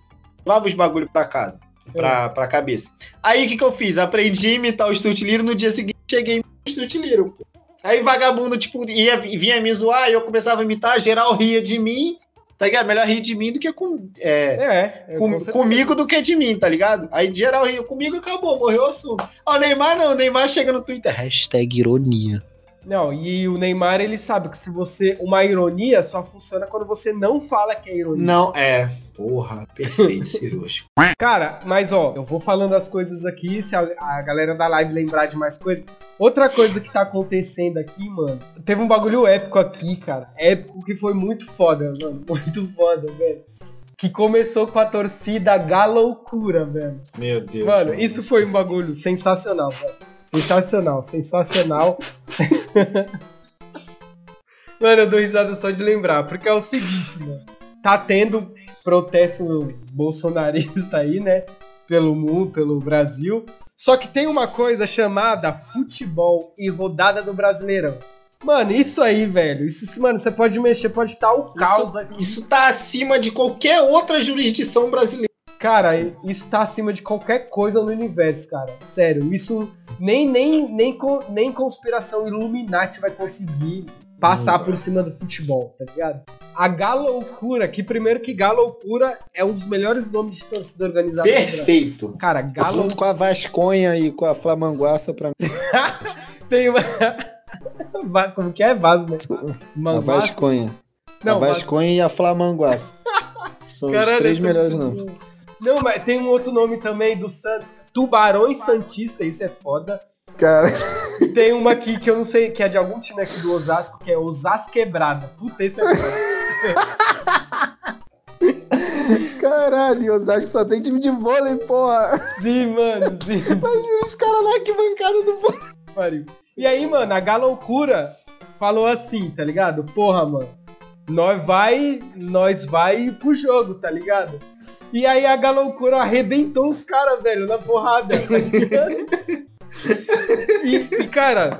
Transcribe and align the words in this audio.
levava 0.46 0.68
os 0.68 0.75
bagulho 0.75 1.10
pra 1.12 1.25
casa, 1.25 1.60
pra, 1.92 2.30
pra 2.30 2.48
cabeça. 2.48 2.92
Aí 3.22 3.46
o 3.46 3.50
que 3.50 3.58
que 3.58 3.63
eu 3.63 3.72
fiz? 3.72 3.98
Aprendi 3.98 4.50
a 4.50 4.53
imitar 4.53 4.88
o 4.88 4.96
Stutliro, 4.96 5.42
no 5.42 5.56
dia 5.56 5.72
seguinte 5.72 5.98
cheguei 6.10 6.38
no 6.38 6.72
Stutliro, 6.72 7.36
pô. 7.38 7.46
Aí 7.84 8.01
vagabundo, 8.01 8.58
tipo, 8.58 8.88
ia, 8.89 9.18
vinha 9.18 9.60
me 9.60 9.74
zoar 9.74 10.10
e 10.10 10.13
eu 10.13 10.22
começava 10.22 10.62
a 10.62 10.63
imitar, 10.63 11.01
geral 11.01 11.36
ria 11.36 11.62
de 11.62 11.77
mim, 11.77 12.18
tá 12.63 12.67
ligado? 12.67 12.88
Melhor 12.88 13.05
rir 13.05 13.20
de 13.20 13.36
mim 13.36 13.51
do 13.51 13.60
que 13.60 13.74
com, 13.74 14.08
é, 14.17 15.03
É, 15.10 15.15
é, 15.15 15.17
com- 15.17 15.38
comigo 15.51 15.93
do 15.93 16.08
que 16.08 16.22
de 16.22 16.34
mim, 16.34 16.58
tá 16.58 16.70
ligado? 16.70 17.10
Aí 17.12 17.34
geral 17.36 17.65
ria 17.65 17.84
comigo 17.84 18.15
acabou, 18.15 18.58
morreu 18.58 18.84
o 18.84 18.86
assunto. 18.86 19.27
Ó, 19.46 19.55
o 19.55 19.60
Neymar 19.60 19.98
não, 19.98 20.13
o 20.13 20.15
Neymar 20.15 20.48
chega 20.48 20.72
no 20.72 20.82
Twitter, 20.82 21.13
hashtag 21.13 21.79
ironia. 21.79 22.41
Não, 22.86 23.13
e 23.13 23.48
o 23.48 23.58
Neymar, 23.58 24.02
ele 24.02 24.18
sabe 24.18 24.50
que 24.50 24.58
se 24.58 24.70
você. 24.70 25.18
Uma 25.20 25.44
ironia 25.44 26.04
só 26.04 26.24
funciona 26.24 26.68
quando 26.68 26.86
você 26.86 27.13
não 27.13 27.40
fala 27.40 27.75
que 27.75 27.90
é 27.90 27.98
ironia. 27.98 28.25
Não, 28.25 28.56
é. 28.56 28.90
Porra, 29.16 29.68
perfeito, 29.75 30.25
cirúrgico. 30.25 30.90
Cara, 31.20 31.60
mas 31.66 31.94
ó, 31.94 32.13
eu 32.16 32.24
vou 32.24 32.40
falando 32.40 32.74
as 32.74 32.90
coisas 32.90 33.25
aqui, 33.25 33.62
se 33.62 33.75
a, 33.75 33.82
a 34.00 34.22
galera 34.22 34.56
da 34.56 34.68
live 34.68 34.92
lembrar 34.92 35.28
de 35.28 35.38
mais 35.38 35.58
coisas. 35.58 35.86
Outra 36.18 36.50
coisa 36.50 36.80
que 36.80 36.92
tá 36.92 37.02
acontecendo 37.02 37.78
aqui, 37.78 38.10
mano, 38.10 38.40
teve 38.66 38.82
um 38.82 38.88
bagulho 38.88 39.28
épico 39.28 39.60
aqui, 39.60 39.98
cara. 39.98 40.30
Épico 40.38 40.84
que 40.84 40.96
foi 40.96 41.13
muito 41.13 41.46
foda, 41.54 41.94
mano. 42.02 42.24
Muito 42.28 42.68
foda, 42.74 43.12
velho. 43.13 43.44
Que 44.03 44.10
começou 44.10 44.67
com 44.67 44.79
a 44.79 44.86
torcida 44.86 45.57
Galoucura, 45.57 46.65
velho. 46.65 47.00
Meu 47.17 47.39
Deus. 47.39 47.65
Mano, 47.65 47.93
isso 47.93 48.22
foi 48.22 48.43
um 48.43 48.51
bagulho 48.51 48.93
sensacional, 48.93 49.69
velho. 49.69 49.93
Sensacional, 50.27 51.01
sensacional. 51.01 51.98
mano, 54.77 55.01
eu 55.03 55.10
dou 55.10 55.22
risada 55.22 55.55
só 55.55 55.72
de 55.72 55.81
lembrar, 55.81 56.25
porque 56.25 56.50
é 56.50 56.51
o 56.51 56.60
seguinte, 56.60 57.17
mano. 57.17 57.45
Tá 57.81 57.98
tendo 57.98 58.45
protesto 58.83 59.72
bolsonarista 59.93 60.98
aí, 60.98 61.22
né? 61.22 61.45
Pelo 61.88 62.13
mundo, 62.13 62.51
pelo 62.51 62.81
Brasil. 62.81 63.45
Só 63.74 63.95
que 63.95 64.10
tem 64.10 64.27
uma 64.27 64.50
coisa 64.50 64.86
chamada 64.86 65.53
futebol 65.53 66.53
e 66.57 66.69
rodada 66.69 67.24
do 67.24 67.33
Brasileirão. 67.33 67.98
Mano, 68.44 68.72
isso 68.72 69.02
aí, 69.02 69.26
velho. 69.26 69.66
Isso, 69.66 70.02
mano, 70.02 70.20
você 70.20 70.32
pode 70.32 70.60
mexer, 70.60 70.90
pode 70.90 71.12
estar 71.12 71.34
o 71.34 71.54
caos 71.54 71.90
Isso, 71.90 72.00
aqui. 72.00 72.22
isso 72.22 72.48
tá 72.48 72.68
acima 72.68 73.18
de 73.18 73.32
qualquer 73.32 73.82
outra 73.82 74.20
jurisdição 74.20 74.92
brasileira. 74.92 75.32
Cara, 75.58 75.92
isso 76.26 76.50
tá 76.50 76.62
acima 76.62 76.92
de 76.92 77.02
qualquer 77.02 77.50
coisa 77.50 77.82
no 77.82 77.90
universo, 77.90 78.50
cara. 78.50 78.74
Sério, 78.86 79.34
isso 79.34 79.72
nem 79.98 80.30
nem 80.30 80.70
nem, 80.70 80.98
nem 81.30 81.52
conspiração 81.54 82.28
Illuminati 82.28 83.00
vai 83.00 83.12
conseguir 83.12 83.86
passar 84.20 84.60
por 84.60 84.76
cima 84.76 85.02
do 85.02 85.16
futebol, 85.18 85.74
tá 85.80 85.86
ligado? 85.86 86.22
A 86.54 86.68
Galoucura, 86.68 87.68
que 87.68 87.82
primeiro 87.82 88.20
que 88.20 88.34
Galoucura 88.34 89.18
é 89.34 89.44
um 89.44 89.54
dos 89.54 89.66
melhores 89.66 90.12
nomes 90.12 90.36
de 90.36 90.46
torcida 90.46 90.84
organizada. 90.86 91.30
Perfeito. 91.30 92.14
Cara, 92.20 92.42
Galo 92.42 92.84
Junto 92.84 92.96
com 92.98 93.06
a 93.06 93.14
Vasconha 93.14 93.98
e 93.98 94.12
com 94.12 94.26
a 94.26 94.36
Flamanguaça 94.36 95.14
pra 95.14 95.30
mim. 95.30 95.50
tem 96.50 96.70
uma 96.70 96.80
Como 98.36 98.51
que 98.51 98.63
é? 98.63 98.74
Vasco, 98.75 99.12
né? 99.12 99.17
A? 99.86 100.00
Vasconha. 100.00 100.75
Não, 101.24 101.38
a 101.38 101.39
Vasconha 101.39 101.91
e 101.91 102.01
a 102.01 102.10
Flamanguaça. 102.10 102.91
São 103.67 103.89
os 103.89 103.96
Caralho, 103.96 104.17
três 104.20 104.38
esse 104.38 104.46
é 104.46 104.48
melhores 104.48 104.75
nomes. 104.75 105.05
Não, 105.62 105.82
mas 105.82 106.03
tem 106.03 106.20
um 106.20 106.27
outro 106.27 106.51
nome 106.51 106.77
também 106.77 107.17
do 107.17 107.29
Santos. 107.29 107.74
Tubarões 107.93 108.58
Santista, 108.58 109.24
isso 109.24 109.43
é 109.43 109.48
foda. 109.48 110.00
Cara, 110.38 110.67
tem 111.34 111.53
uma 111.53 111.72
aqui 111.72 111.98
que 111.98 112.10
eu 112.10 112.17
não 112.17 112.24
sei, 112.24 112.51
que 112.51 112.62
é 112.62 112.67
de 112.67 112.77
algum 112.77 113.00
time 113.00 113.22
aqui 113.22 113.39
do 113.41 113.53
Osasco, 113.53 114.00
que 114.03 114.12
é 114.12 114.17
Osasco 114.17 114.72
Quebrada. 114.72 115.32
Puta, 115.38 115.63
esse 115.63 115.79
é 115.79 115.96
foda. 115.96 116.34
caralho, 119.39 120.13
Osasco 120.13 120.50
só 120.50 120.65
tem 120.65 120.82
time 120.82 121.00
de 121.00 121.12
vôlei, 121.12 121.55
porra. 121.58 122.20
Sim, 122.41 122.74
mano, 122.74 123.15
sim, 123.24 123.41
sim. 123.41 123.62
Os 124.03 124.15
caras 124.15 124.43
lá 124.43 124.60
que 124.60 124.74
bancada 124.74 125.24
do 125.24 125.38
vôlei. 125.39 125.60
pariu. 125.96 126.25
E 126.55 126.67
aí, 126.67 126.86
mano, 126.86 127.13
a 127.13 127.19
Galoucura 127.19 128.15
falou 128.60 128.86
assim, 128.86 129.31
tá 129.31 129.43
ligado? 129.43 129.83
Porra, 129.86 130.24
mano, 130.25 130.50
nós 131.10 131.43
vai, 131.45 132.00
nós 132.15 132.65
vai 132.65 133.12
pro 133.12 133.33
jogo, 133.33 133.75
tá 133.75 133.89
ligado? 133.89 134.39
E 134.91 135.05
aí 135.05 135.25
a 135.25 135.36
Galoucura 135.36 135.98
arrebentou 135.98 136.69
os 136.69 136.83
caras, 136.83 137.24
velho, 137.24 137.48
na 137.48 137.57
porrada, 137.57 138.15
tá 138.19 138.38
ligado? 138.38 138.95
E, 140.63 140.75
e, 140.75 141.07
cara, 141.07 141.59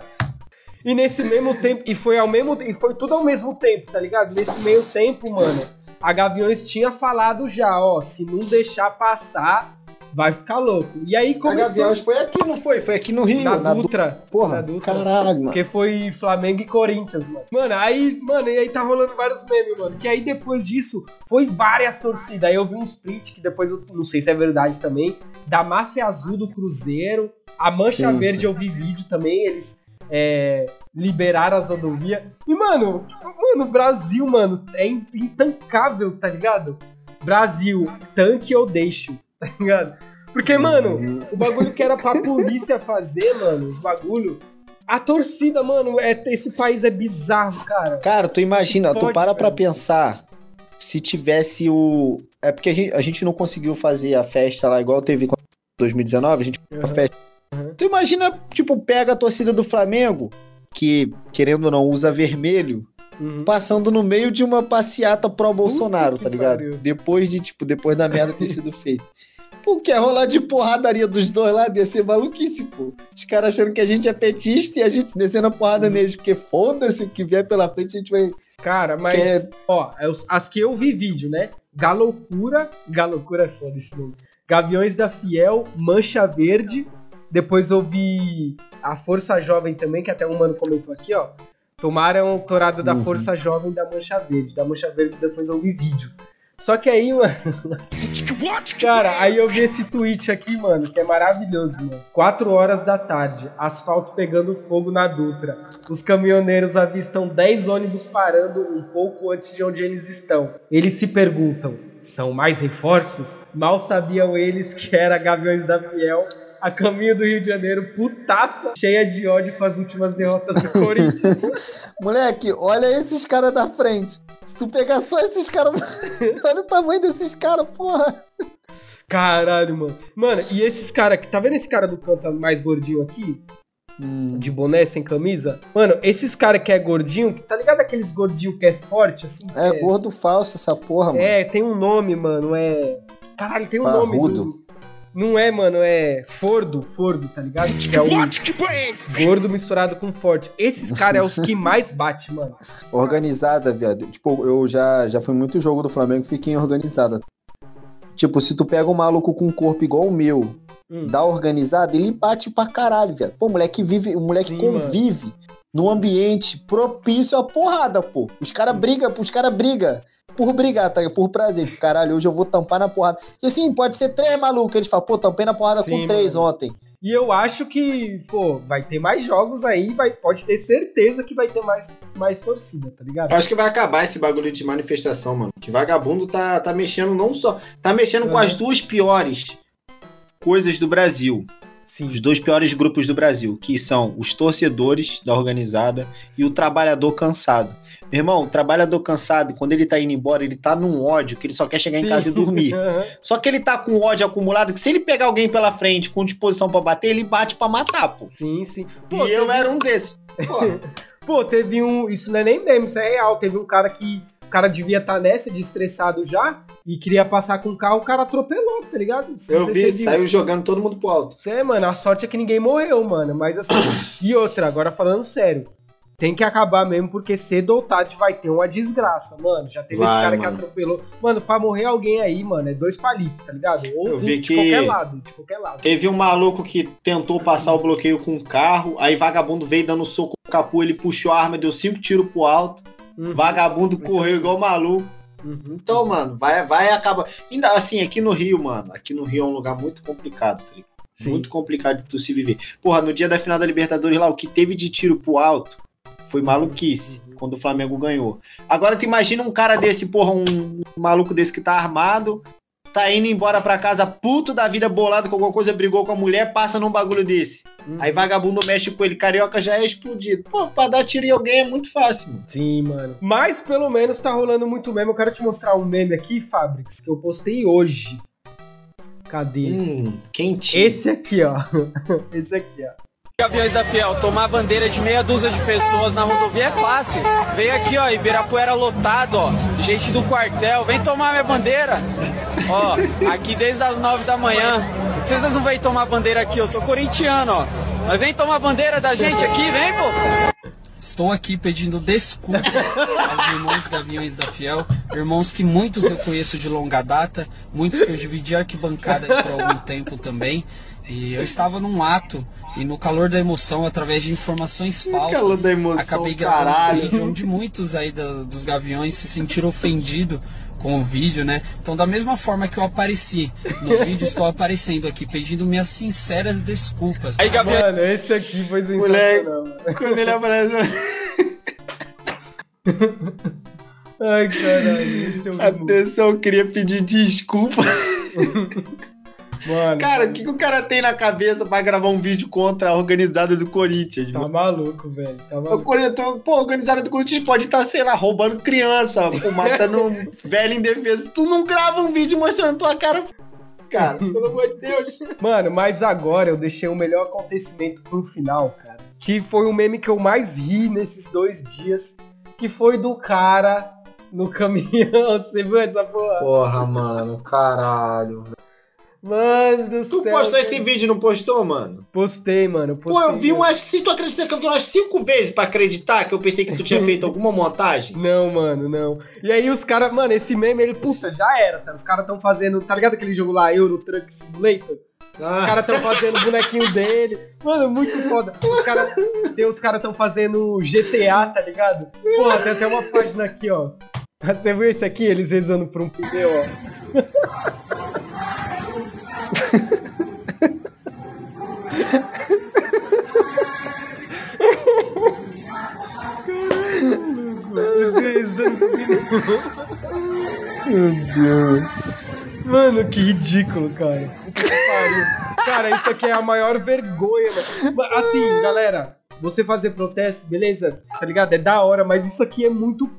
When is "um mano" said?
90.28-90.54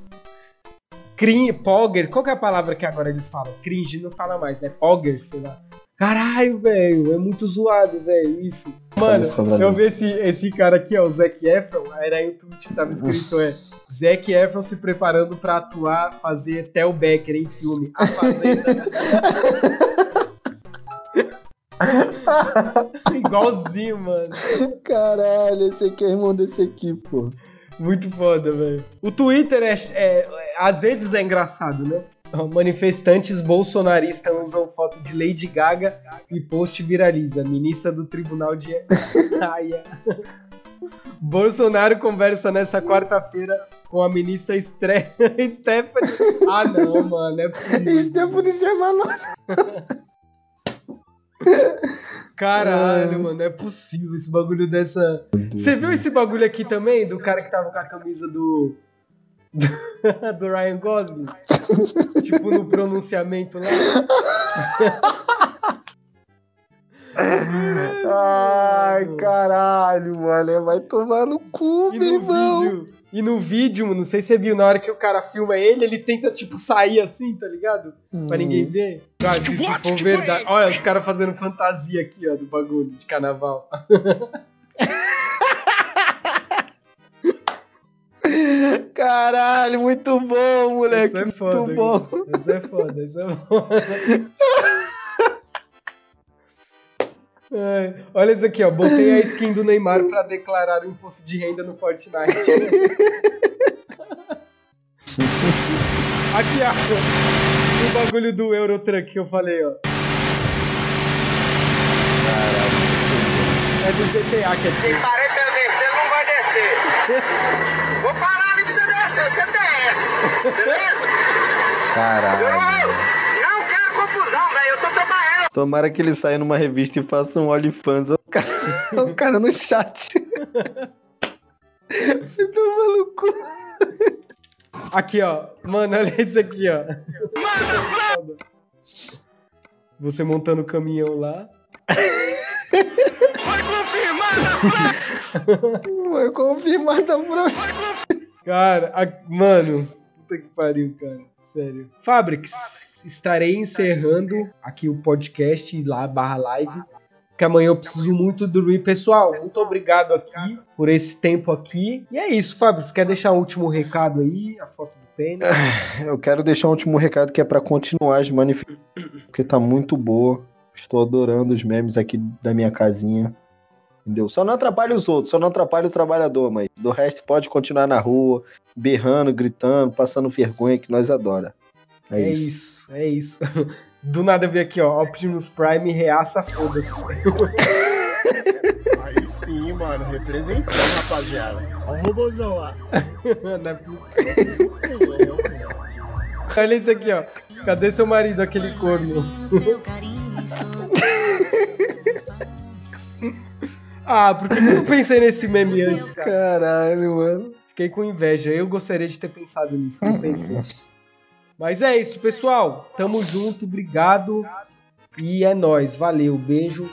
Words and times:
Cringe, 1.16 1.52
pogger. 1.52 2.10
Qual 2.10 2.24
que 2.24 2.30
é 2.30 2.32
a 2.32 2.36
palavra 2.36 2.74
que 2.74 2.84
agora 2.84 3.08
eles 3.08 3.30
falam? 3.30 3.52
Cringe 3.62 4.02
não 4.02 4.10
fala 4.10 4.36
mais, 4.36 4.60
né? 4.60 4.68
Pogger, 4.68 5.20
sei 5.20 5.40
lá. 5.40 5.60
Caralho, 5.96 6.58
velho, 6.58 7.12
é 7.12 7.18
muito 7.18 7.46
zoado, 7.46 8.00
velho, 8.00 8.40
isso. 8.40 8.74
Mano, 8.98 9.24
Seleção 9.24 9.60
eu 9.60 9.72
vi 9.72 9.84
esse, 9.84 10.10
esse 10.10 10.50
cara 10.50 10.76
aqui, 10.76 10.98
ó, 10.98 11.04
o 11.04 11.10
Zac 11.10 11.46
Efron, 11.46 11.84
era 12.00 12.16
aí 12.16 12.30
o 12.30 12.38
tweet 12.38 12.68
que 12.68 12.74
tava 12.74 12.90
escrito 12.90 13.40
é 13.40 13.54
Zac 13.90 14.32
Efron 14.32 14.62
se 14.62 14.76
preparando 14.76 15.36
pra 15.36 15.58
atuar, 15.58 16.18
fazer 16.20 16.68
Tel 16.68 16.92
Becker 16.92 17.36
em 17.36 17.48
filme. 17.48 17.92
A 17.94 18.06
Fazenda. 18.06 18.64
Igualzinho, 23.14 23.98
mano. 23.98 24.34
Caralho, 24.84 25.68
esse 25.68 25.84
aqui 25.84 26.04
é 26.04 26.10
irmão 26.10 26.34
desse 26.34 26.62
aqui, 26.62 26.94
pô. 26.94 27.30
Muito 27.78 28.08
foda, 28.10 28.52
velho. 28.52 28.84
O 29.02 29.10
Twitter 29.10 29.62
é, 29.62 29.74
é. 29.94 30.28
Às 30.58 30.82
vezes 30.82 31.12
é 31.12 31.20
engraçado, 31.20 31.86
né? 31.86 32.02
Manifestantes 32.52 33.40
bolsonaristas 33.40 34.48
usam 34.48 34.66
foto 34.66 34.98
de 35.00 35.16
Lady 35.16 35.46
Gaga 35.46 35.96
e 36.30 36.40
post 36.40 36.82
viraliza. 36.82 37.44
Ministra 37.44 37.92
do 37.92 38.04
Tribunal 38.04 38.56
de 38.56 38.74
Haia. 39.40 39.84
Bolsonaro 41.20 41.98
conversa 41.98 42.50
nessa 42.52 42.80
quarta-feira 42.82 43.54
com 43.88 44.02
a 44.02 44.08
ministra 44.08 44.60
Stre... 44.60 45.06
Stephanie. 45.48 46.10
Ah, 46.48 46.64
não, 46.64 47.02
mano, 47.08 47.40
é 47.40 47.48
possível. 47.48 47.98
Stephanie 47.98 48.52
Germano. 48.52 49.04
Caralho, 52.36 53.20
mano, 53.20 53.40
é 53.42 53.50
possível 53.50 54.12
esse 54.14 54.30
bagulho 54.30 54.68
dessa. 54.68 55.24
Você 55.52 55.76
viu 55.76 55.92
esse 55.92 56.10
bagulho 56.10 56.44
aqui 56.44 56.64
também? 56.64 57.06
Do 57.06 57.18
cara 57.18 57.42
que 57.42 57.50
tava 57.50 57.70
com 57.70 57.78
a 57.78 57.84
camisa. 57.84 58.26
Do, 58.26 58.76
do 60.38 60.46
Ryan 60.46 60.78
Gosling? 60.78 61.26
tipo 62.22 62.50
no 62.50 62.64
pronunciamento 62.64 63.58
lá. 63.58 63.64
Ai, 68.06 69.06
caralho, 69.16 70.18
mano. 70.20 70.64
Vai 70.64 70.80
tomar 70.80 71.26
no 71.26 71.38
cu, 71.38 71.90
E 71.92 71.98
meu 71.98 72.08
no 72.08 72.14
irmão. 72.14 72.60
vídeo. 72.60 72.94
E 73.12 73.22
no 73.22 73.38
vídeo, 73.38 73.94
não 73.94 74.02
sei 74.02 74.20
se 74.20 74.28
você 74.28 74.38
viu, 74.38 74.56
na 74.56 74.66
hora 74.66 74.80
que 74.80 74.90
o 74.90 74.96
cara 74.96 75.22
filma 75.22 75.56
ele, 75.56 75.84
ele 75.84 75.98
tenta, 76.00 76.32
tipo, 76.32 76.58
sair 76.58 77.00
assim, 77.00 77.36
tá 77.36 77.46
ligado? 77.46 77.94
Pra 78.10 78.34
Hum. 78.34 78.38
ninguém 78.38 78.64
ver. 78.64 79.04
Cara, 79.20 79.40
se 79.40 79.54
isso 79.54 79.72
for 79.72 79.94
verdade. 80.02 80.44
Olha, 80.48 80.68
os 80.68 80.80
caras 80.80 81.04
fazendo 81.04 81.32
fantasia 81.32 82.00
aqui, 82.02 82.28
ó, 82.28 82.34
do 82.34 82.44
bagulho 82.44 82.90
de 82.90 83.06
carnaval. 83.06 83.70
Caralho, 88.94 89.80
muito 89.80 90.18
bom, 90.20 90.70
moleque. 90.70 91.06
Isso 91.08 91.18
é 91.18 91.32
foda. 91.32 91.60
muito 91.62 91.74
bom. 91.76 92.08
Isso 92.36 92.50
é 92.50 92.60
foda, 92.60 93.02
isso 93.04 93.20
é 93.20 93.36
foda. 93.36 93.84
Ai, 97.56 97.94
olha 98.12 98.32
isso 98.32 98.44
aqui, 98.44 98.64
ó. 98.64 98.70
Botei 98.70 99.12
a 99.12 99.20
skin 99.20 99.52
do 99.52 99.62
Neymar 99.62 100.02
pra 100.04 100.22
declarar 100.22 100.82
o 100.82 100.86
imposto 100.88 101.24
de 101.24 101.38
renda 101.38 101.62
no 101.62 101.72
Fortnite. 101.72 102.32
aqui, 106.34 106.58
ó. 106.62 106.72
O 107.86 107.92
bagulho 107.92 108.32
do 108.34 108.52
Eurotruck 108.52 109.04
que 109.04 109.20
eu 109.20 109.26
falei, 109.26 109.64
ó. 109.64 109.74
É 113.86 113.92
do 113.92 114.04
GTA, 114.08 114.56
quer 114.56 114.72
dizer. 114.72 115.00
Parei 115.00 115.28
pra 115.28 115.42
eu 115.46 115.52
descer, 115.52 115.90
não 115.94 116.08
vai 116.10 116.24
descer. 116.26 116.74
Vou 118.02 118.14
parar 118.14 118.52
ali 118.52 118.64
pra 118.64 118.72
você 118.72 118.84
descer, 118.86 119.30
você 119.30 119.44
desce. 119.52 120.04
Beleza? 120.56 121.04
Caralho. 121.94 122.88
Não 123.42 123.58
quero 123.68 123.94
confusão, 123.94 124.48
velho. 124.48 124.70
Eu 124.70 124.78
tô 124.78 124.88
trabalhando. 124.88 125.23
Tomara 125.54 125.88
que 125.88 126.02
ele 126.02 126.14
saia 126.16 126.36
numa 126.36 126.56
revista 126.58 126.98
e 126.98 127.02
faça 127.04 127.38
um 127.40 127.48
OnlyFans. 127.48 128.10
O 128.10 128.18
cara, 128.28 128.46
o 129.06 129.14
cara 129.14 129.38
no 129.38 129.52
chat. 129.52 130.08
Você 132.20 132.48
tá 132.48 132.60
maluco? 132.60 133.26
Aqui, 134.92 135.22
ó. 135.22 135.46
Mano, 135.62 135.96
olha 135.96 136.20
isso 136.20 136.40
aqui, 136.40 136.66
ó. 136.68 136.84
Você 140.00 140.24
montando 140.24 140.62
o 140.62 140.66
caminhão 140.66 141.20
lá. 141.20 141.48
Foi 146.10 146.32
confirmada 146.32 147.18
pra 147.20 147.46
Cara, 148.44 148.92
a- 148.94 149.06
mano. 149.28 149.86
Puta 150.16 150.38
que 150.38 150.48
pariu, 150.48 150.96
cara. 150.98 151.20
Sério. 151.44 151.90
Fabrics, 152.00 153.04
estarei 153.04 153.56
encerrando 153.56 154.50
aqui 154.62 154.88
o 154.88 154.96
podcast 154.96 155.80
lá, 155.84 156.08
barra 156.08 156.36
live. 156.36 156.82
Que 157.36 157.44
amanhã 157.44 157.66
eu 157.68 157.76
preciso 157.76 158.14
muito 158.14 158.46
dormir. 158.46 158.80
Pessoal, 158.80 159.32
muito 159.32 159.58
obrigado 159.58 160.14
aqui 160.14 160.58
por 160.76 160.88
esse 160.88 161.20
tempo 161.20 161.50
aqui. 161.50 162.06
E 162.10 162.16
é 162.16 162.28
isso, 162.28 162.56
Fabrics. 162.56 162.92
Quer 162.92 163.04
deixar 163.04 163.32
um 163.32 163.38
último 163.38 163.68
recado 163.68 164.20
aí? 164.20 164.56
A 164.60 164.66
foto 164.66 164.92
do 164.92 165.06
pênis? 165.16 165.48
Eu 166.06 166.18
quero 166.18 166.44
deixar 166.44 166.68
um 166.68 166.70
último 166.70 166.96
recado 166.96 167.32
que 167.32 167.40
é 167.40 167.44
pra 167.44 167.60
continuar 167.60 168.18
as 168.18 168.30
manifestações, 168.30 168.78
porque 169.26 169.42
tá 169.42 169.58
muito 169.58 169.96
boa. 169.96 170.46
Estou 170.74 171.02
adorando 171.02 171.54
os 171.54 171.62
memes 171.62 171.96
aqui 171.96 172.18
da 172.42 172.54
minha 172.54 172.70
casinha. 172.70 173.34
Entendeu? 174.06 174.28
Só 174.28 174.44
não 174.44 174.52
atrapalha 174.54 174.94
os 174.94 175.08
outros, 175.08 175.30
só 175.30 175.38
não 175.38 175.48
atrapalha 175.48 175.86
o 175.86 175.90
trabalhador, 175.90 176.50
mas 176.50 176.68
do 176.76 176.90
resto 176.90 177.24
pode 177.24 177.48
continuar 177.48 177.86
na 177.86 177.98
rua, 177.98 178.42
berrando, 178.76 179.32
gritando, 179.32 179.92
passando 179.92 180.28
vergonha 180.28 180.78
que 180.78 180.90
nós 180.90 181.10
adora. 181.10 181.54
É, 182.10 182.20
É 182.20 182.30
isso. 182.32 182.42
isso, 182.42 182.92
é 182.92 183.06
isso. 183.06 183.38
Do 184.02 184.22
nada 184.22 184.44
eu 184.44 184.50
vi 184.50 184.58
aqui, 184.58 184.82
ó. 184.82 185.02
Optimus 185.02 185.48
Prime 185.48 185.90
reaça, 185.90 186.42
foda-se. 186.42 186.92
Aí 189.02 189.26
sim, 189.28 189.72
mano, 189.72 190.04
representando, 190.04 190.76
rapaziada. 190.96 191.66
Olha 191.86 192.02
o 192.02 192.06
robôzão 192.06 192.54
lá. 192.56 192.76
Não 193.62 193.70
é 193.70 193.74
possível. 193.74 194.72
Olha 196.54 196.74
isso 196.74 196.90
aqui, 196.90 197.10
ó. 197.10 197.24
Cadê 197.64 197.90
seu 197.90 198.06
marido, 198.06 198.40
aquele 198.40 198.72
corno? 198.74 199.24
Ah, 204.06 204.34
por 204.34 204.48
que 204.48 204.58
eu 204.58 204.62
não 204.62 204.84
pensei 204.84 205.20
nesse 205.20 205.48
meme 205.48 205.82
antes, 205.82 206.10
cara? 206.10 206.30
Caralho, 206.30 207.16
mano. 207.16 207.52
Fiquei 207.68 207.88
com 207.88 208.04
inveja. 208.04 208.50
Eu 208.50 208.66
gostaria 208.66 209.08
de 209.08 209.18
ter 209.18 209.28
pensado 209.28 209.76
nisso, 209.76 210.04
não 210.04 210.20
pensei. 210.20 210.62
Mas 211.58 211.82
é 211.82 211.96
isso, 211.96 212.18
pessoal. 212.20 212.90
Tamo 212.96 213.22
junto, 213.24 213.64
obrigado. 213.64 214.46
E 215.16 215.44
é 215.44 215.54
nóis. 215.54 215.96
Valeu, 215.96 216.36
beijo. 216.36 216.90